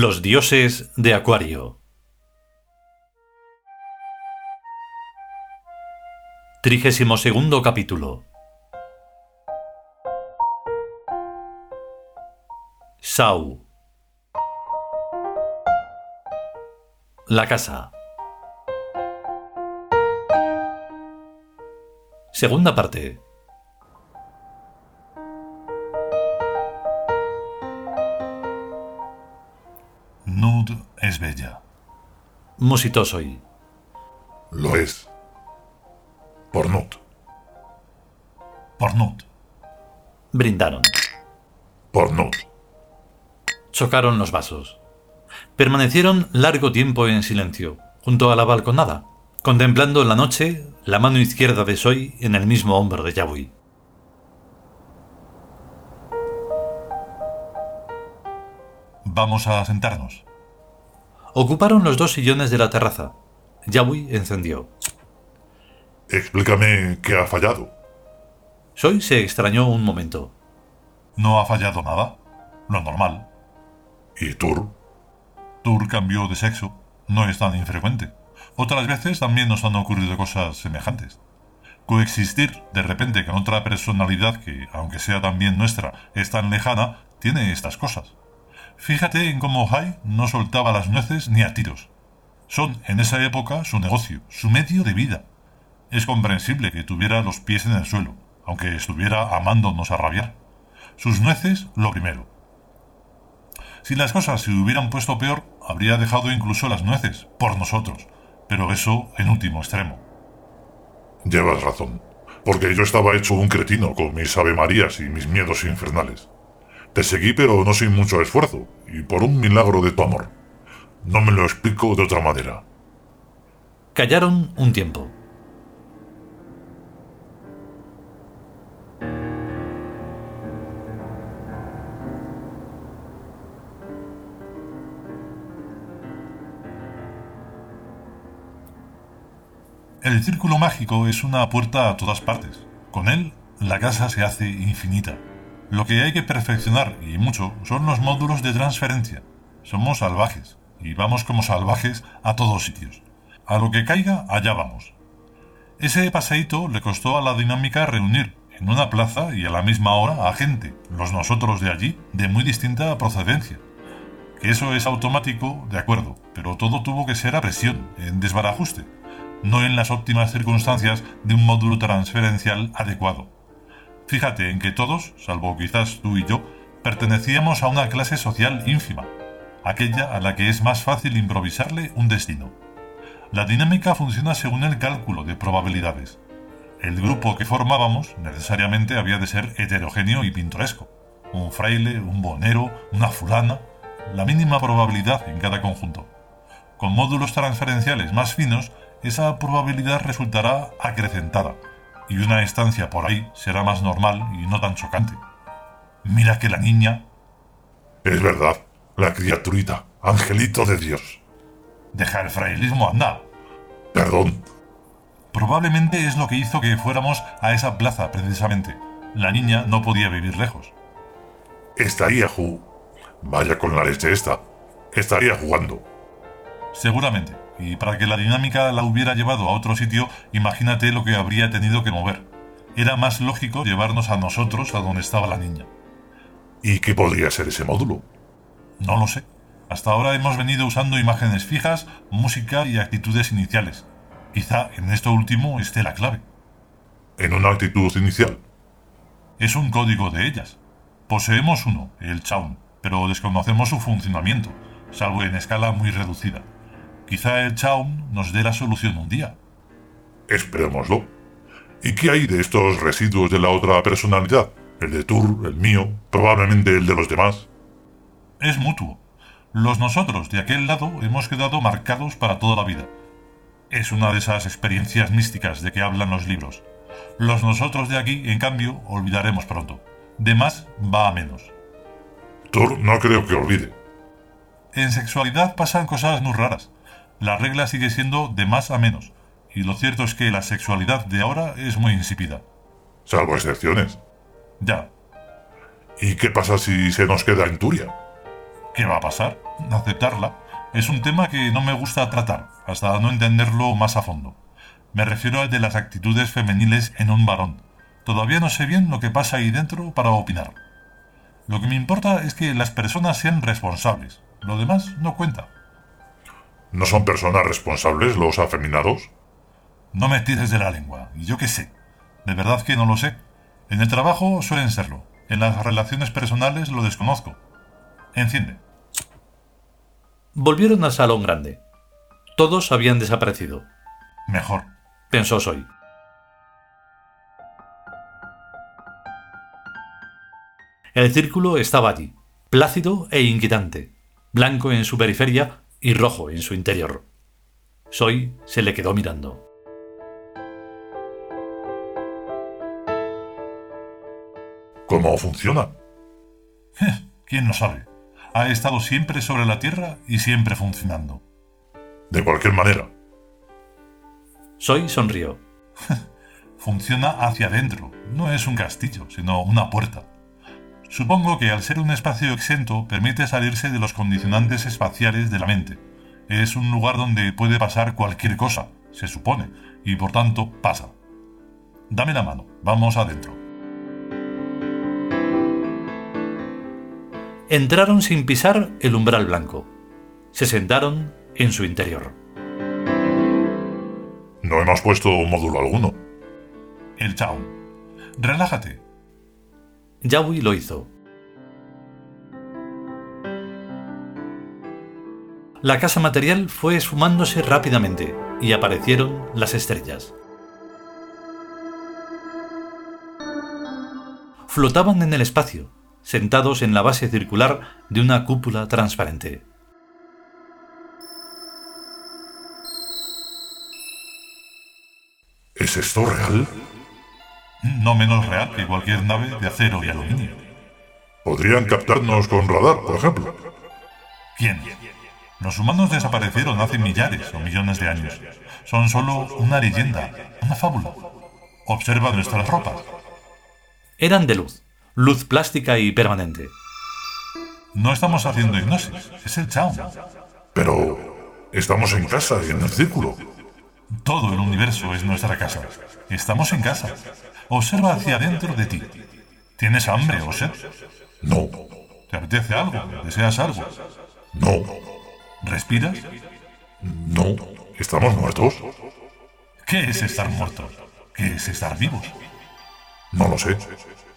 Los 0.00 0.22
dioses 0.22 0.92
de 0.94 1.12
Acuario. 1.12 1.80
Trigésimo 6.62 7.16
segundo 7.16 7.62
capítulo. 7.62 8.22
Sau. 13.00 13.66
La 17.26 17.48
casa. 17.48 17.90
Segunda 22.30 22.76
parte. 22.76 23.18
Musitó 32.68 33.06
soy. 33.06 33.40
Lo 34.52 34.76
es. 34.76 35.08
Por 36.52 36.68
Nut. 36.68 36.96
Por 38.78 38.94
Nud. 38.94 39.22
Brindaron. 40.32 40.82
Por 41.92 42.12
Nut. 42.12 42.36
Chocaron 43.72 44.18
los 44.18 44.32
vasos. 44.32 44.78
Permanecieron 45.56 46.28
largo 46.32 46.70
tiempo 46.70 47.08
en 47.08 47.22
silencio, 47.22 47.78
junto 48.02 48.30
a 48.30 48.36
la 48.36 48.44
balconada, 48.44 49.06
contemplando 49.42 50.04
la 50.04 50.14
noche 50.14 50.66
la 50.84 50.98
mano 50.98 51.18
izquierda 51.18 51.64
de 51.64 51.74
Soy 51.74 52.16
en 52.20 52.34
el 52.34 52.46
mismo 52.46 52.76
hombro 52.76 53.02
de 53.02 53.14
Yabui. 53.14 53.50
Vamos 59.06 59.46
a 59.46 59.64
sentarnos. 59.64 60.27
Ocuparon 61.40 61.84
los 61.84 61.96
dos 61.96 62.14
sillones 62.14 62.50
de 62.50 62.58
la 62.58 62.68
terraza. 62.68 63.12
Yabui 63.64 64.08
encendió. 64.10 64.68
Explícame 66.10 66.98
qué 67.00 67.16
ha 67.16 67.28
fallado. 67.28 67.70
Soy 68.74 69.00
se 69.00 69.20
extrañó 69.20 69.68
un 69.68 69.84
momento. 69.84 70.34
No 71.14 71.38
ha 71.38 71.46
fallado 71.46 71.80
nada. 71.84 72.16
Lo 72.68 72.80
normal. 72.80 73.28
¿Y 74.20 74.34
Tur? 74.34 74.74
Tur 75.62 75.86
cambió 75.86 76.26
de 76.26 76.34
sexo. 76.34 76.74
No 77.06 77.30
es 77.30 77.38
tan 77.38 77.54
infrecuente. 77.54 78.12
Otras 78.56 78.88
veces 78.88 79.20
también 79.20 79.46
nos 79.46 79.64
han 79.64 79.76
ocurrido 79.76 80.16
cosas 80.16 80.56
semejantes. 80.56 81.20
Coexistir 81.86 82.64
de 82.74 82.82
repente 82.82 83.24
con 83.24 83.36
otra 83.36 83.62
personalidad 83.62 84.42
que, 84.42 84.66
aunque 84.72 84.98
sea 84.98 85.20
también 85.20 85.56
nuestra, 85.56 86.10
es 86.16 86.30
tan 86.30 86.50
lejana, 86.50 87.04
tiene 87.20 87.52
estas 87.52 87.76
cosas. 87.76 88.17
Fíjate 88.78 89.28
en 89.28 89.40
cómo 89.40 89.68
Hai 89.68 89.98
no 90.04 90.28
soltaba 90.28 90.72
las 90.72 90.88
nueces 90.88 91.28
ni 91.28 91.42
a 91.42 91.52
tiros. 91.52 91.90
Son, 92.46 92.80
en 92.86 93.00
esa 93.00 93.22
época, 93.24 93.64
su 93.64 93.80
negocio, 93.80 94.20
su 94.28 94.48
medio 94.48 94.84
de 94.84 94.94
vida. 94.94 95.24
Es 95.90 96.06
comprensible 96.06 96.70
que 96.70 96.84
tuviera 96.84 97.20
los 97.22 97.40
pies 97.40 97.66
en 97.66 97.72
el 97.72 97.84
suelo, 97.86 98.14
aunque 98.46 98.74
estuviera 98.76 99.36
amándonos 99.36 99.90
a 99.90 99.96
rabiar. 99.96 100.34
Sus 100.96 101.20
nueces, 101.20 101.66
lo 101.74 101.90
primero. 101.90 102.30
Si 103.82 103.96
las 103.96 104.12
cosas 104.12 104.42
se 104.42 104.52
hubieran 104.52 104.90
puesto 104.90 105.18
peor, 105.18 105.42
habría 105.66 105.96
dejado 105.96 106.30
incluso 106.30 106.68
las 106.68 106.84
nueces, 106.84 107.26
por 107.38 107.58
nosotros, 107.58 108.06
pero 108.48 108.72
eso 108.72 109.10
en 109.18 109.28
último 109.28 109.58
extremo. 109.58 109.98
Llevas 111.24 111.62
razón. 111.62 112.00
Porque 112.44 112.74
yo 112.74 112.84
estaba 112.84 113.16
hecho 113.16 113.34
un 113.34 113.48
cretino 113.48 113.92
con 113.94 114.14
mis 114.14 114.36
avemarías 114.38 115.00
y 115.00 115.08
mis 115.08 115.26
miedos 115.26 115.64
infernales. 115.64 116.28
Te 116.92 117.02
seguí 117.02 117.32
pero 117.32 117.64
no 117.64 117.74
sin 117.74 117.94
mucho 117.94 118.20
esfuerzo, 118.20 118.66
y 118.86 119.02
por 119.02 119.22
un 119.22 119.38
milagro 119.40 119.80
de 119.80 119.92
tu 119.92 120.02
amor. 120.02 120.30
No 121.04 121.20
me 121.20 121.32
lo 121.32 121.42
explico 121.42 121.94
de 121.94 122.04
otra 122.04 122.20
manera. 122.20 122.64
Callaron 123.94 124.52
un 124.56 124.72
tiempo. 124.72 125.08
El 140.02 140.24
círculo 140.24 140.58
mágico 140.58 141.06
es 141.06 141.22
una 141.22 141.48
puerta 141.50 141.90
a 141.90 141.96
todas 141.96 142.20
partes. 142.20 142.64
Con 142.92 143.08
él, 143.08 143.32
la 143.60 143.78
casa 143.78 144.08
se 144.08 144.22
hace 144.22 144.48
infinita. 144.48 145.18
Lo 145.70 145.84
que 145.84 146.02
hay 146.02 146.14
que 146.14 146.22
perfeccionar, 146.22 146.96
y 147.02 147.18
mucho, 147.18 147.52
son 147.62 147.84
los 147.84 148.00
módulos 148.00 148.42
de 148.42 148.54
transferencia. 148.54 149.22
Somos 149.62 149.98
salvajes, 149.98 150.56
y 150.80 150.94
vamos 150.94 151.24
como 151.24 151.42
salvajes 151.42 152.04
a 152.22 152.36
todos 152.36 152.64
sitios. 152.64 153.02
A 153.46 153.58
lo 153.58 153.70
que 153.70 153.84
caiga, 153.84 154.24
allá 154.30 154.54
vamos. 154.54 154.94
Ese 155.78 156.10
paseíto 156.10 156.68
le 156.68 156.80
costó 156.80 157.18
a 157.18 157.20
la 157.20 157.34
dinámica 157.34 157.84
reunir 157.84 158.34
en 158.58 158.68
una 158.70 158.88
plaza 158.88 159.34
y 159.34 159.44
a 159.44 159.50
la 159.50 159.62
misma 159.62 159.94
hora 159.94 160.28
a 160.28 160.32
gente, 160.32 160.74
los 160.90 161.12
nosotros 161.12 161.60
de 161.60 161.70
allí, 161.70 161.98
de 162.14 162.28
muy 162.28 162.44
distinta 162.44 162.96
procedencia. 162.96 163.58
Que 164.40 164.50
eso 164.50 164.74
es 164.74 164.86
automático, 164.86 165.66
de 165.70 165.78
acuerdo, 165.78 166.16
pero 166.34 166.56
todo 166.56 166.82
tuvo 166.82 167.04
que 167.04 167.14
ser 167.14 167.36
a 167.36 167.40
presión, 167.40 167.90
en 167.98 168.20
desbarajuste, 168.20 168.86
no 169.42 169.64
en 169.64 169.76
las 169.76 169.90
óptimas 169.90 170.32
circunstancias 170.32 171.04
de 171.24 171.34
un 171.34 171.44
módulo 171.44 171.78
transferencial 171.78 172.72
adecuado. 172.74 173.37
Fíjate 174.08 174.48
en 174.48 174.58
que 174.58 174.72
todos, 174.72 175.12
salvo 175.18 175.54
quizás 175.58 176.00
tú 176.02 176.16
y 176.16 176.24
yo, 176.24 176.42
pertenecíamos 176.82 177.62
a 177.62 177.68
una 177.68 177.90
clase 177.90 178.16
social 178.16 178.62
ínfima, 178.64 179.04
aquella 179.64 180.16
a 180.16 180.20
la 180.20 180.34
que 180.34 180.48
es 180.48 180.62
más 180.62 180.82
fácil 180.82 181.18
improvisarle 181.18 181.92
un 181.94 182.08
destino. 182.08 182.50
La 183.32 183.44
dinámica 183.44 183.94
funciona 183.94 184.34
según 184.34 184.64
el 184.64 184.78
cálculo 184.78 185.24
de 185.24 185.36
probabilidades. 185.36 186.18
El 186.80 187.02
grupo 187.02 187.36
que 187.36 187.44
formábamos 187.44 188.16
necesariamente 188.22 188.96
había 188.96 189.18
de 189.18 189.26
ser 189.26 189.52
heterogéneo 189.58 190.24
y 190.24 190.30
pintoresco. 190.30 190.88
Un 191.34 191.52
fraile, 191.52 192.00
un 192.00 192.22
bonero, 192.22 192.72
una 192.92 193.08
fulana, 193.08 193.60
la 194.14 194.24
mínima 194.24 194.58
probabilidad 194.58 195.28
en 195.28 195.38
cada 195.38 195.60
conjunto. 195.60 196.06
Con 196.78 196.92
módulos 196.92 197.34
transferenciales 197.34 198.14
más 198.14 198.34
finos, 198.34 198.72
esa 199.02 199.38
probabilidad 199.38 200.00
resultará 200.00 200.70
acrecentada, 200.80 201.56
y 202.08 202.18
una 202.18 202.42
estancia 202.42 202.90
por 202.90 203.06
ahí 203.06 203.30
será 203.34 203.62
más 203.62 203.82
normal 203.82 204.26
y 204.34 204.46
no 204.46 204.60
tan 204.60 204.74
chocante. 204.74 205.14
Mira 206.04 206.38
que 206.38 206.48
la 206.48 206.58
niña... 206.58 207.04
Es 208.04 208.22
verdad, 208.22 208.56
la 208.96 209.12
criaturita, 209.12 209.84
angelito 210.02 210.64
de 210.64 210.78
Dios. 210.78 211.20
Deja 211.92 212.20
el 212.20 212.30
frailismo, 212.30 212.88
anda. 212.88 213.20
Perdón. 213.92 214.42
Probablemente 215.32 216.06
es 216.06 216.16
lo 216.16 216.28
que 216.28 216.36
hizo 216.36 216.60
que 216.60 216.76
fuéramos 216.76 217.22
a 217.40 217.52
esa 217.52 217.76
plaza 217.78 218.10
precisamente. 218.10 218.76
La 219.14 219.30
niña 219.30 219.64
no 219.66 219.82
podía 219.82 220.08
vivir 220.08 220.36
lejos. 220.36 220.72
Estaría 221.76 222.28
ju... 222.28 222.60
Vaya 223.22 223.58
con 223.58 223.74
la 223.74 223.84
leche 223.84 224.12
esta. 224.12 224.40
Estaría 224.94 225.34
jugando. 225.34 225.82
Seguramente. 226.72 227.47
Y 227.58 227.76
para 227.76 227.98
que 227.98 228.06
la 228.06 228.16
dinámica 228.16 228.70
la 228.72 228.82
hubiera 228.82 229.14
llevado 229.14 229.48
a 229.48 229.52
otro 229.52 229.76
sitio, 229.76 230.08
imagínate 230.32 230.92
lo 230.92 231.04
que 231.04 231.16
habría 231.16 231.50
tenido 231.50 231.82
que 231.82 231.90
mover. 231.90 232.24
Era 232.76 232.96
más 232.96 233.20
lógico 233.20 233.64
llevarnos 233.64 234.10
a 234.10 234.16
nosotros 234.16 234.74
a 234.74 234.80
donde 234.80 235.00
estaba 235.00 235.26
la 235.26 235.38
niña. 235.38 235.66
¿Y 236.62 236.78
qué 236.80 236.94
podría 236.94 237.30
ser 237.30 237.48
ese 237.48 237.64
módulo? 237.64 238.02
No 238.78 238.96
lo 238.96 239.06
sé. 239.06 239.24
Hasta 239.68 239.90
ahora 239.90 240.14
hemos 240.14 240.36
venido 240.36 240.66
usando 240.66 240.98
imágenes 240.98 241.44
fijas, 241.44 241.86
música 242.10 242.66
y 242.66 242.78
actitudes 242.78 243.32
iniciales. 243.32 243.86
Quizá 244.32 244.70
en 244.76 244.90
esto 244.90 245.12
último 245.12 245.60
esté 245.60 245.82
la 245.82 245.94
clave. 245.94 246.20
¿En 247.18 247.32
una 247.32 247.50
actitud 247.50 247.90
inicial? 247.96 248.38
Es 249.38 249.56
un 249.56 249.70
código 249.70 250.10
de 250.10 250.26
ellas. 250.26 250.58
Poseemos 251.08 251.66
uno, 251.66 251.90
el 252.00 252.22
Chaun, 252.22 252.58
pero 252.82 253.08
desconocemos 253.08 253.68
su 253.68 253.80
funcionamiento, 253.80 254.50
salvo 254.90 255.22
en 255.22 255.34
escala 255.34 255.72
muy 255.72 255.90
reducida. 255.90 256.42
Quizá 257.08 257.46
el 257.46 257.54
Chaun 257.54 258.12
nos 258.12 258.32
dé 258.32 258.42
la 258.42 258.52
solución 258.52 258.98
un 258.98 259.08
día. 259.08 259.34
Esperémoslo. 260.28 261.06
¿Y 261.82 261.94
qué 261.94 262.10
hay 262.10 262.26
de 262.26 262.40
estos 262.40 262.80
residuos 262.80 263.30
de 263.30 263.38
la 263.38 263.48
otra 263.48 263.82
personalidad? 263.82 264.50
El 264.80 264.90
de 264.90 265.04
Tur, 265.04 265.46
el 265.46 265.54
mío, 265.54 265.90
probablemente 266.10 266.70
el 266.70 266.86
de 266.86 266.94
los 266.94 267.08
demás. 267.08 267.48
Es 268.40 268.58
mutuo. 268.58 268.98
Los 269.52 269.78
nosotros 269.78 270.28
de 270.28 270.38
aquel 270.38 270.66
lado 270.66 270.92
hemos 271.02 271.28
quedado 271.28 271.60
marcados 271.60 272.14
para 272.14 272.38
toda 272.38 272.56
la 272.56 272.64
vida. 272.64 272.86
Es 273.70 273.90
una 273.90 274.12
de 274.12 274.18
esas 274.18 274.44
experiencias 274.44 275.10
místicas 275.10 275.62
de 275.62 275.72
que 275.72 275.80
hablan 275.80 276.10
los 276.10 276.26
libros. 276.26 276.62
Los 277.18 277.42
nosotros 277.42 277.88
de 277.88 277.96
aquí, 277.96 278.22
en 278.26 278.38
cambio, 278.38 278.80
olvidaremos 278.86 279.46
pronto. 279.46 279.80
De 280.18 280.34
más 280.34 280.66
va 280.82 281.08
a 281.08 281.12
menos. 281.12 281.42
Tur 282.50 282.78
no 282.78 282.98
creo 282.98 283.26
que 283.26 283.34
olvide. 283.34 283.72
En 284.74 284.92
sexualidad 284.92 285.56
pasan 285.56 285.86
cosas 285.86 286.22
muy 286.22 286.32
raras. 286.32 286.70
La 287.20 287.36
regla 287.36 287.66
sigue 287.66 287.90
siendo 287.90 288.28
de 288.28 288.46
más 288.46 288.70
a 288.70 288.78
menos, 288.78 289.12
y 289.54 289.62
lo 289.64 289.74
cierto 289.74 290.04
es 290.04 290.14
que 290.14 290.30
la 290.30 290.42
sexualidad 290.42 291.06
de 291.06 291.20
ahora 291.20 291.54
es 291.56 291.76
muy 291.76 291.92
insípida. 291.92 292.42
Salvo 293.04 293.34
excepciones. 293.34 293.98
Ya. 294.60 294.90
¿Y 296.00 296.14
qué 296.14 296.30
pasa 296.30 296.58
si 296.58 296.92
se 296.92 297.06
nos 297.06 297.24
queda 297.24 297.46
en 297.46 297.58
Turia? 297.58 297.92
¿Qué 298.74 298.84
va 298.84 298.98
a 298.98 299.00
pasar? 299.00 299.38
Aceptarla. 299.70 300.36
Es 300.74 300.88
un 300.88 301.02
tema 301.02 301.28
que 301.28 301.50
no 301.50 301.60
me 301.60 301.72
gusta 301.72 302.08
tratar, 302.10 302.48
hasta 302.66 303.00
no 303.00 303.10
entenderlo 303.10 303.74
más 303.74 303.96
a 303.96 304.02
fondo. 304.02 304.36
Me 304.92 305.04
refiero 305.04 305.40
al 305.40 305.50
de 305.50 305.58
las 305.58 305.74
actitudes 305.74 306.30
femeniles 306.30 306.92
en 306.98 307.10
un 307.10 307.26
varón. 307.26 307.62
Todavía 308.04 308.40
no 308.40 308.50
sé 308.50 308.66
bien 308.66 308.90
lo 308.90 309.00
que 309.00 309.10
pasa 309.10 309.38
ahí 309.38 309.50
dentro 309.50 309.92
para 309.92 310.10
opinar. 310.10 310.54
Lo 311.48 311.60
que 311.60 311.66
me 311.66 311.74
importa 311.74 312.22
es 312.22 312.34
que 312.34 312.54
las 312.54 312.70
personas 312.70 313.18
sean 313.18 313.42
responsables. 313.42 314.20
Lo 314.40 314.58
demás 314.58 314.96
no 314.98 315.16
cuenta. 315.16 315.48
¿No 316.72 316.84
son 316.84 317.04
personas 317.04 317.46
responsables 317.46 318.16
los 318.16 318.38
afeminados? 318.38 319.10
No 319.92 320.08
me 320.08 320.20
tires 320.20 320.50
de 320.50 320.58
la 320.58 320.70
lengua. 320.70 321.10
¿Y 321.14 321.24
yo 321.24 321.38
qué 321.38 321.48
sé? 321.48 321.72
De 322.26 322.34
verdad 322.34 322.62
que 322.62 322.76
no 322.76 322.84
lo 322.84 322.96
sé. 322.96 323.16
En 323.70 323.80
el 323.80 323.88
trabajo 323.88 324.42
suelen 324.42 324.70
serlo. 324.70 325.04
En 325.28 325.40
las 325.40 325.64
relaciones 325.64 326.10
personales 326.10 326.70
lo 326.70 326.82
desconozco. 326.82 327.36
Enciende. 328.14 328.58
Volvieron 330.34 330.84
al 330.84 330.92
salón 330.92 331.22
grande. 331.22 331.60
Todos 332.36 332.70
habían 332.70 332.98
desaparecido. 332.98 333.64
Mejor. 334.28 334.64
Pensó 335.10 335.40
Soy. 335.40 335.66
El 340.94 341.12
círculo 341.12 341.58
estaba 341.58 341.90
allí, 341.90 342.14
plácido 342.50 343.06
e 343.10 343.22
inquietante, 343.22 343.94
blanco 344.32 344.72
en 344.72 344.84
su 344.84 344.98
periferia 344.98 345.60
y 345.80 345.94
rojo 345.94 346.30
en 346.30 346.42
su 346.42 346.54
interior. 346.54 347.04
Soy 347.90 348.34
se 348.44 348.62
le 348.62 348.74
quedó 348.74 348.94
mirando. 348.94 349.44
¿Cómo 354.86 355.16
funciona? 355.18 355.70
¿Quién 357.26 357.46
lo 357.46 357.52
sabe? 357.52 357.84
Ha 358.32 358.48
estado 358.48 358.80
siempre 358.80 359.20
sobre 359.20 359.44
la 359.44 359.58
Tierra 359.58 359.98
y 360.06 360.18
siempre 360.18 360.56
funcionando. 360.56 361.22
De 362.10 362.24
cualquier 362.24 362.54
manera. 362.54 362.88
Soy 364.56 364.88
sonrió. 364.88 365.38
Funciona 366.58 367.10
hacia 367.10 367.46
adentro. 367.46 367.92
No 368.12 368.32
es 368.32 368.46
un 368.46 368.56
castillo, 368.56 369.06
sino 369.08 369.42
una 369.42 369.70
puerta. 369.70 370.04
Supongo 370.88 371.38
que 371.38 371.50
al 371.50 371.62
ser 371.62 371.78
un 371.78 371.90
espacio 371.90 372.32
exento 372.32 372.88
permite 372.88 373.26
salirse 373.26 373.70
de 373.70 373.78
los 373.78 373.92
condicionantes 373.92 374.64
espaciales 374.64 375.30
de 375.30 375.38
la 375.38 375.46
mente. 375.46 375.78
Es 376.28 376.56
un 376.56 376.70
lugar 376.70 376.96
donde 376.96 377.32
puede 377.32 377.58
pasar 377.58 377.94
cualquier 377.94 378.36
cosa, 378.36 378.68
se 378.90 379.06
supone, 379.06 379.50
y 379.84 379.96
por 379.96 380.12
tanto 380.12 380.50
pasa. 380.62 380.88
Dame 381.90 382.14
la 382.14 382.22
mano, 382.22 382.46
vamos 382.62 382.96
adentro. 382.96 383.36
Entraron 387.50 388.02
sin 388.02 388.24
pisar 388.26 388.70
el 388.80 388.94
umbral 388.94 389.26
blanco. 389.26 389.66
Se 390.32 390.46
sentaron 390.46 391.12
en 391.34 391.52
su 391.52 391.64
interior. 391.64 392.12
No 394.42 394.60
hemos 394.60 394.80
puesto 394.80 395.10
módulo 395.10 395.60
alguno. 395.60 395.94
El 396.98 397.14
chao. 397.14 397.38
Relájate, 398.18 398.80
Yawi 400.02 400.40
lo 400.40 400.54
hizo. 400.54 400.86
La 405.60 405.80
casa 405.80 405.98
material 405.98 406.48
fue 406.48 406.76
esfumándose 406.76 407.42
rápidamente 407.42 408.14
y 408.40 408.52
aparecieron 408.52 409.26
las 409.34 409.54
estrellas. 409.54 410.14
Flotaban 414.46 415.02
en 415.02 415.12
el 415.12 415.20
espacio, 415.20 415.70
sentados 416.02 416.62
en 416.62 416.74
la 416.74 416.82
base 416.82 417.08
circular 417.08 417.84
de 417.90 418.00
una 418.00 418.24
cúpula 418.24 418.68
transparente. 418.68 419.42
¿Es 425.56 425.76
esto 425.76 426.06
real? 426.06 426.46
No 427.62 427.94
menos 427.94 428.26
real 428.26 428.54
que 428.54 428.66
cualquier 428.66 429.02
nave 429.02 429.36
de 429.40 429.46
acero 429.46 429.82
y 429.82 429.88
aluminio. 429.88 430.30
¿Podrían 431.24 431.64
captarnos 431.64 432.28
con 432.28 432.48
radar, 432.48 432.80
por 432.82 432.96
ejemplo? 432.96 433.36
¿Quién? 434.36 434.60
Los 435.40 435.58
humanos 435.58 435.90
desaparecieron 435.90 436.60
hace 436.60 436.78
millares 436.78 437.32
o 437.34 437.40
millones 437.40 437.78
de 437.80 437.88
años. 437.88 438.20
Son 438.64 438.88
solo 438.88 439.26
una 439.36 439.60
leyenda, 439.60 440.10
una 440.42 440.54
fábula. 440.54 440.92
Observa 441.66 442.12
nuestras 442.12 442.48
ropas. 442.48 442.76
Eran 443.98 444.26
de 444.26 444.36
luz, 444.36 444.62
luz 444.94 445.24
plástica 445.24 445.78
y 445.78 445.92
permanente. 445.92 446.48
No 447.74 447.92
estamos 447.92 448.26
haciendo 448.26 448.58
hipnosis, 448.58 449.10
es 449.24 449.38
el 449.38 449.48
Chao. 449.48 449.72
Pero 450.54 451.48
estamos 451.52 451.92
en 451.92 452.06
casa 452.06 452.40
y 452.46 452.50
en 452.50 452.60
el 452.60 452.68
círculo. 452.68 453.16
Todo 454.04 454.32
el 454.32 454.38
universo 454.40 454.94
es 454.94 455.04
nuestra 455.04 455.38
casa. 455.38 455.62
Estamos 456.10 456.52
en 456.52 456.62
casa. 456.62 456.94
Observa 457.48 457.94
hacia 457.94 458.16
adentro 458.16 458.54
de 458.54 458.66
ti. 458.66 458.82
¿Tienes 459.56 459.88
hambre 459.88 460.20
o 460.22 460.32
sed? 460.32 460.50
No, 461.22 461.48
¿Te 462.10 462.16
apetece 462.16 462.54
algo? 462.54 463.02
¿Deseas 463.04 463.38
algo? 463.38 463.66
no, 464.34 464.62
¿Respiras? 465.42 465.96
no. 466.82 467.36
¿Estamos 467.78 468.16
muertos? 468.16 468.54
¿Qué 469.66 469.80
es 469.90 470.02
estar 470.02 470.28
muerto? 470.30 470.68
¿Qué 471.14 471.34
es 471.34 471.48
estar 471.48 471.78
vivos? 471.78 472.04
No 473.12 473.28
lo 473.28 473.38
sé. 473.38 473.56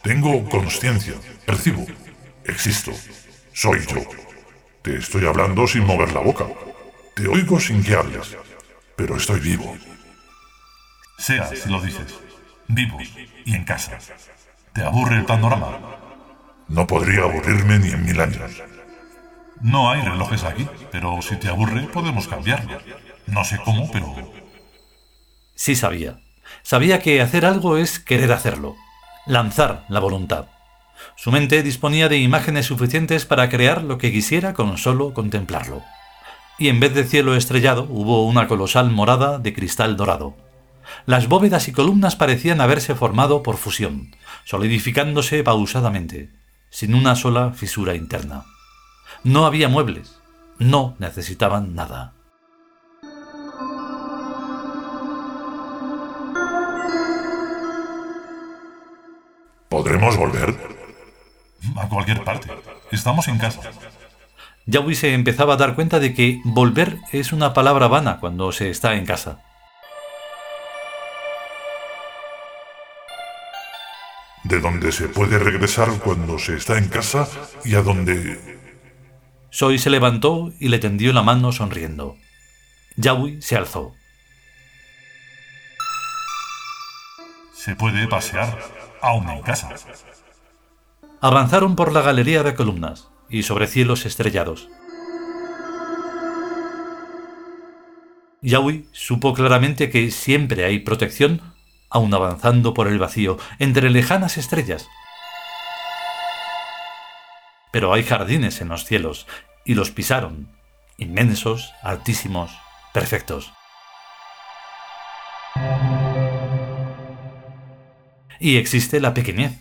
Tengo 0.01 0.43
conciencia. 0.49 1.13
Percibo. 1.45 1.85
Existo. 2.45 2.91
Soy 3.53 3.85
yo. 3.85 4.01
Te 4.81 4.95
estoy 4.97 5.25
hablando 5.27 5.67
sin 5.67 5.85
mover 5.85 6.11
la 6.13 6.21
boca. 6.21 6.45
Te 7.15 7.27
oigo 7.27 7.59
sin 7.59 7.83
que 7.83 7.95
hables. 7.95 8.35
Pero 9.01 9.17
estoy 9.17 9.39
vivo. 9.39 9.75
Sea 11.17 11.47
si 11.47 11.67
lo 11.69 11.81
dices. 11.81 12.19
Vivo 12.67 12.99
y 13.45 13.55
en 13.55 13.63
casa. 13.63 13.97
¿Te 14.73 14.83
aburre 14.83 15.15
el 15.15 15.25
panorama? 15.25 15.79
No 16.67 16.85
podría 16.85 17.23
aburrirme 17.23 17.79
ni 17.79 17.89
en 17.89 18.05
mil 18.05 18.21
años. 18.21 18.61
No 19.59 19.89
hay 19.89 20.01
relojes 20.01 20.43
aquí, 20.43 20.67
pero 20.91 21.19
si 21.23 21.35
te 21.37 21.47
aburre 21.47 21.87
podemos 21.87 22.27
cambiarlo. 22.27 22.77
No 23.25 23.43
sé 23.43 23.57
cómo, 23.65 23.89
pero... 23.91 24.15
Sí 25.55 25.75
sabía. 25.75 26.19
Sabía 26.61 26.99
que 26.99 27.21
hacer 27.21 27.43
algo 27.43 27.77
es 27.77 27.97
querer 27.97 28.31
hacerlo. 28.31 28.75
Lanzar 29.25 29.83
la 29.89 29.99
voluntad. 29.99 30.45
Su 31.15 31.31
mente 31.31 31.63
disponía 31.63 32.07
de 32.07 32.19
imágenes 32.19 32.67
suficientes 32.67 33.25
para 33.25 33.49
crear 33.49 33.81
lo 33.83 33.97
que 33.97 34.11
quisiera 34.11 34.53
con 34.53 34.77
solo 34.77 35.15
contemplarlo. 35.15 35.81
Y 36.61 36.69
en 36.69 36.79
vez 36.79 36.93
de 36.93 37.05
cielo 37.05 37.33
estrellado 37.35 37.87
hubo 37.89 38.23
una 38.27 38.47
colosal 38.47 38.91
morada 38.91 39.39
de 39.39 39.51
cristal 39.51 39.97
dorado. 39.97 40.37
Las 41.07 41.27
bóvedas 41.27 41.67
y 41.67 41.71
columnas 41.71 42.15
parecían 42.15 42.61
haberse 42.61 42.93
formado 42.93 43.41
por 43.41 43.57
fusión, 43.57 44.15
solidificándose 44.43 45.41
pausadamente, 45.41 46.29
sin 46.69 46.93
una 46.93 47.15
sola 47.15 47.53
fisura 47.53 47.95
interna. 47.95 48.43
No 49.23 49.47
había 49.47 49.69
muebles, 49.69 50.19
no 50.59 50.95
necesitaban 50.99 51.73
nada. 51.73 52.13
¿Podremos 59.67 60.15
volver? 60.15 60.55
A 61.75 61.89
cualquier 61.89 62.23
parte. 62.23 62.51
Estamos 62.91 63.27
en 63.29 63.39
casa. 63.39 63.61
Yawi 64.67 64.93
se 64.93 65.13
empezaba 65.13 65.55
a 65.55 65.57
dar 65.57 65.75
cuenta 65.75 65.99
de 65.99 66.13
que 66.13 66.39
volver 66.45 66.99
es 67.11 67.33
una 67.33 67.53
palabra 67.53 67.87
vana 67.87 68.19
cuando 68.19 68.51
se 68.51 68.69
está 68.69 68.93
en 68.95 69.05
casa. 69.05 69.41
De 74.43 74.59
donde 74.59 74.91
se 74.91 75.07
puede 75.07 75.39
regresar 75.39 75.89
cuando 75.99 76.37
se 76.37 76.55
está 76.55 76.77
en 76.77 76.89
casa 76.89 77.27
y 77.63 77.75
a 77.75 77.81
donde... 77.81 78.59
Soy 79.49 79.79
se 79.79 79.89
levantó 79.89 80.51
y 80.59 80.69
le 80.69 80.79
tendió 80.79 81.11
la 81.11 81.23
mano 81.23 81.51
sonriendo. 81.51 82.15
Yawi 82.97 83.41
se 83.41 83.55
alzó. 83.55 83.93
Se 87.53 87.75
puede 87.75 88.07
pasear, 88.07 88.59
aún 89.01 89.29
en 89.29 89.41
casa. 89.41 89.69
Avanzaron 91.19 91.75
por 91.75 91.91
la 91.91 92.01
galería 92.01 92.43
de 92.43 92.55
columnas 92.55 93.10
y 93.31 93.43
sobre 93.43 93.67
cielos 93.67 94.05
estrellados. 94.05 94.69
Yawi 98.41 98.87
supo 98.91 99.33
claramente 99.33 99.89
que 99.89 100.11
siempre 100.11 100.65
hay 100.65 100.79
protección 100.79 101.41
aun 101.91 102.13
avanzando 102.13 102.73
por 102.73 102.87
el 102.87 102.97
vacío, 102.97 103.37
entre 103.59 103.89
lejanas 103.89 104.37
estrellas. 104.37 104.87
Pero 107.71 107.93
hay 107.93 108.03
jardines 108.03 108.61
en 108.61 108.69
los 108.69 108.85
cielos, 108.85 109.27
y 109.65 109.75
los 109.75 109.91
pisaron, 109.91 110.49
inmensos, 110.97 111.73
altísimos, 111.83 112.57
perfectos. 112.93 113.51
Y 118.39 118.55
existe 118.55 119.01
la 119.01 119.13
pequeñez, 119.13 119.59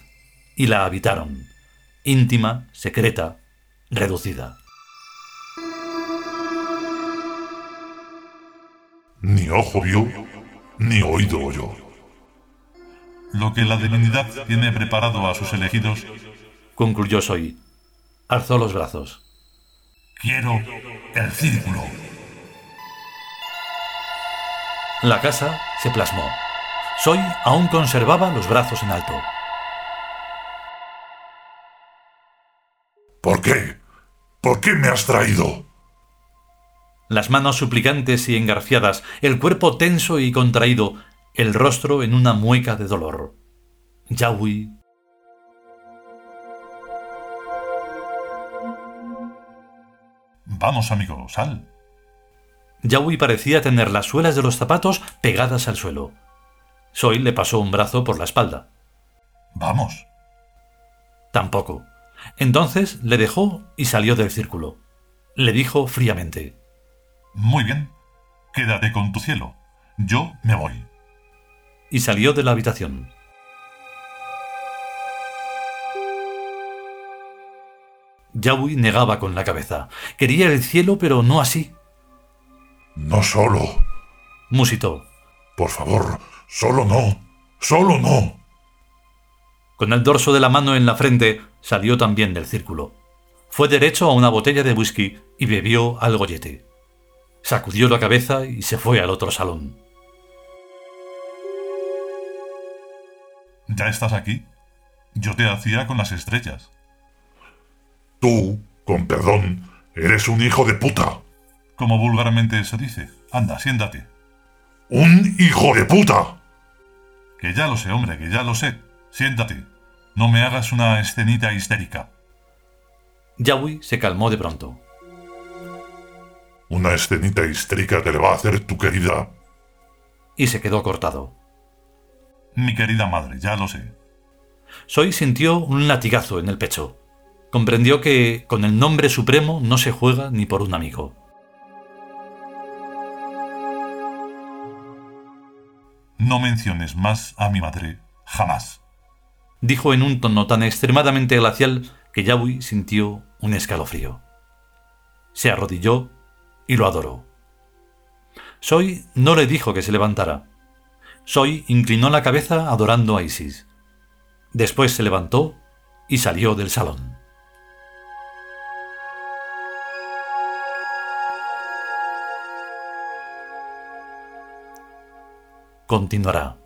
y 0.55 0.69
la 0.69 0.85
habitaron, 0.85 1.49
íntima, 2.05 2.69
secreta, 2.73 3.40
reducida. 3.91 4.59
Ni 9.21 9.49
ojo 9.51 9.83
vio, 9.83 10.07
ni 10.79 11.03
oído 11.03 11.45
oyó. 11.45 11.75
Lo 13.33 13.53
que 13.53 13.63
la 13.63 13.77
divinidad 13.77 14.27
tiene 14.47 14.73
preparado 14.73 15.29
a 15.29 15.35
sus 15.35 15.53
elegidos, 15.53 16.07
concluyó 16.75 17.21
Soy. 17.21 17.59
Alzó 18.29 18.59
los 18.59 18.73
brazos. 18.73 19.23
Quiero 20.21 20.61
el 21.15 21.31
círculo. 21.33 21.83
La 25.03 25.21
casa 25.21 25.61
se 25.83 25.91
plasmó. 25.91 26.29
Soy 26.99 27.19
aún 27.45 27.69
conservaba 27.69 28.31
los 28.31 28.49
brazos 28.49 28.83
en 28.83 28.91
alto. 28.91 29.15
¿Por 33.23 33.41
qué? 33.41 33.80
¿Por 34.41 34.61
qué 34.61 34.73
me 34.73 34.89
has 34.89 35.05
traído? 35.05 35.67
Las 37.11 37.29
manos 37.29 37.57
suplicantes 37.57 38.29
y 38.29 38.37
engarfiadas, 38.37 39.03
el 39.21 39.39
cuerpo 39.39 39.77
tenso 39.77 40.19
y 40.19 40.33
contraído, 40.33 40.95
el 41.35 41.53
rostro 41.53 42.03
en 42.03 42.15
una 42.15 42.33
mueca 42.33 42.77
de 42.77 42.87
dolor. 42.87 43.35
Yahui. 44.09 44.71
Vamos, 50.47 50.91
amigo, 50.91 51.27
sal. 51.29 51.69
Yahui 52.83 53.19
parecía 53.19 53.61
tener 53.61 53.91
las 53.91 54.07
suelas 54.07 54.37
de 54.37 54.43
los 54.43 54.57
zapatos 54.57 55.03
pegadas 55.21 55.69
al 55.69 55.77
suelo. 55.77 56.13
Soy 56.93 57.19
le 57.19 57.35
pasó 57.35 57.61
un 57.61 57.71
brazo 57.71 58.05
por 58.05 58.19
la 58.19 58.25
espalda. 58.25 58.71
Vamos. 59.55 60.07
Tampoco. 61.31 61.85
Entonces 62.37 63.01
le 63.03 63.17
dejó 63.17 63.63
y 63.77 63.87
salió 63.87 64.17
del 64.17 64.31
círculo. 64.31 64.79
Le 65.37 65.53
dijo 65.53 65.87
fríamente. 65.87 66.57
Muy 67.35 67.65
bien. 67.65 67.91
Quédate 68.53 68.93
con 68.93 69.13
tu 69.13 69.21
cielo. 69.21 69.55
Yo 69.99 70.33
me 70.43 70.55
voy. 70.55 70.87
Y 71.91 72.01
salió 72.01 72.33
de 72.33 72.43
la 72.43 72.53
habitación. 72.53 73.13
Yahui 78.33 78.77
negaba 78.77 79.19
con 79.19 79.35
la 79.35 79.45
cabeza. 79.45 79.89
Quería 80.17 80.47
el 80.47 80.63
cielo, 80.63 80.99
pero 80.99 81.23
no 81.23 81.41
así. 81.41 81.73
No 82.95 83.23
solo. 83.23 83.61
Musitó. 84.51 85.05
Por 85.57 85.71
favor, 85.71 86.19
solo 86.49 86.85
no. 86.85 87.21
Solo 87.61 87.99
no. 87.99 88.41
Con 89.77 89.93
el 89.93 90.03
dorso 90.03 90.33
de 90.33 90.41
la 90.41 90.49
mano 90.49 90.77
en 90.77 90.87
la 90.87 90.95
frente, 90.95 91.41
salió 91.61 91.97
también 91.97 92.35
del 92.35 92.47
círculo. 92.47 92.93
Fue 93.49 93.69
derecho 93.69 94.11
a 94.11 94.15
una 94.15 94.29
botella 94.29 94.63
de 94.63 94.73
whisky 94.73 95.19
y 95.39 95.47
bebió 95.47 96.01
al 96.01 96.17
gollete. 96.17 96.65
Sacudió 97.43 97.89
la 97.89 97.99
cabeza 97.99 98.45
y 98.47 98.63
se 98.63 98.79
fue 98.79 99.01
al 99.01 99.11
otro 99.11 99.31
salón. 99.31 99.77
¿Ya 103.69 103.89
estás 103.89 104.13
aquí? 104.13 104.45
Yo 105.15 105.35
te 105.35 105.49
hacía 105.49 105.87
con 105.87 105.99
las 105.99 106.13
estrellas. 106.13 106.71
Tú, 108.21 108.61
con 108.85 109.07
perdón, 109.07 109.69
eres 109.97 110.29
un 110.29 110.43
hijo 110.43 110.65
de 110.65 110.75
puta. 110.75 111.21
Como 111.77 111.99
vulgarmente 111.99 112.63
se 112.65 112.77
dice. 112.77 113.09
Anda, 113.33 113.59
siéntate. 113.59 114.07
¡Un 114.89 115.37
hijo 115.39 115.75
de 115.75 115.85
puta! 115.85 116.41
Que 117.39 117.55
ya 117.55 117.69
lo 117.69 117.77
sé, 117.77 117.91
hombre, 117.91 118.19
que 118.19 118.29
ya 118.29 118.43
lo 118.43 118.55
sé. 118.55 118.77
Siéntate. 119.11 119.65
No 120.15 120.29
me 120.29 120.43
hagas 120.43 120.73
una 120.73 121.01
escenita 121.01 121.53
histérica. 121.53 122.11
Yahui 123.39 123.83
se 123.83 123.99
calmó 123.99 124.29
de 124.31 124.37
pronto. 124.39 124.79
Una 126.69 126.95
escenita 126.95 127.45
histérica 127.47 128.03
te 128.03 128.13
le 128.13 128.19
va 128.19 128.31
a 128.31 128.35
hacer 128.35 128.61
tu 128.61 128.77
querida. 128.77 129.31
Y 130.37 130.49
se 130.49 130.61
quedó 130.61 130.83
cortado. 130.83 131.35
Mi 132.55 132.75
querida 132.75 133.07
madre, 133.07 133.39
ya 133.41 133.57
lo 133.57 133.67
sé. 133.69 133.95
Soy 134.87 135.13
sintió 135.13 135.59
un 135.59 135.89
latigazo 135.89 136.39
en 136.39 136.49
el 136.49 136.59
pecho. 136.59 136.97
Comprendió 137.51 138.01
que 138.01 138.45
con 138.47 138.65
el 138.65 138.79
nombre 138.79 139.09
supremo 139.09 139.61
no 139.63 139.79
se 139.79 139.91
juega 139.91 140.31
ni 140.31 140.47
por 140.47 140.63
un 140.63 140.75
amigo. 140.75 141.15
No 146.19 146.39
menciones 146.39 146.95
más 146.95 147.35
a 147.39 147.49
mi 147.49 147.61
madre, 147.61 147.99
jamás. 148.27 148.80
Dijo 149.61 149.93
en 149.93 150.03
un 150.03 150.21
tono 150.21 150.47
tan 150.47 150.63
extremadamente 150.63 151.37
glacial 151.37 151.91
que 152.13 152.25
Yahweh 152.25 152.63
sintió 152.63 153.23
un 153.41 153.55
escalofrío. 153.55 154.21
Se 155.33 155.51
arrodilló 155.51 156.11
y 156.67 156.77
lo 156.77 156.87
adoró. 156.87 157.27
Soy 158.61 159.05
no 159.15 159.35
le 159.35 159.47
dijo 159.47 159.75
que 159.75 159.83
se 159.83 159.93
levantara. 159.93 160.49
Soy 161.25 161.65
inclinó 161.69 162.11
la 162.11 162.23
cabeza 162.23 162.71
adorando 162.71 163.17
a 163.17 163.23
Isis. 163.23 163.67
Después 164.53 164.93
se 164.93 165.03
levantó 165.03 165.55
y 166.09 166.19
salió 166.19 166.55
del 166.55 166.71
salón. 166.71 167.21
continuará. 175.91 176.60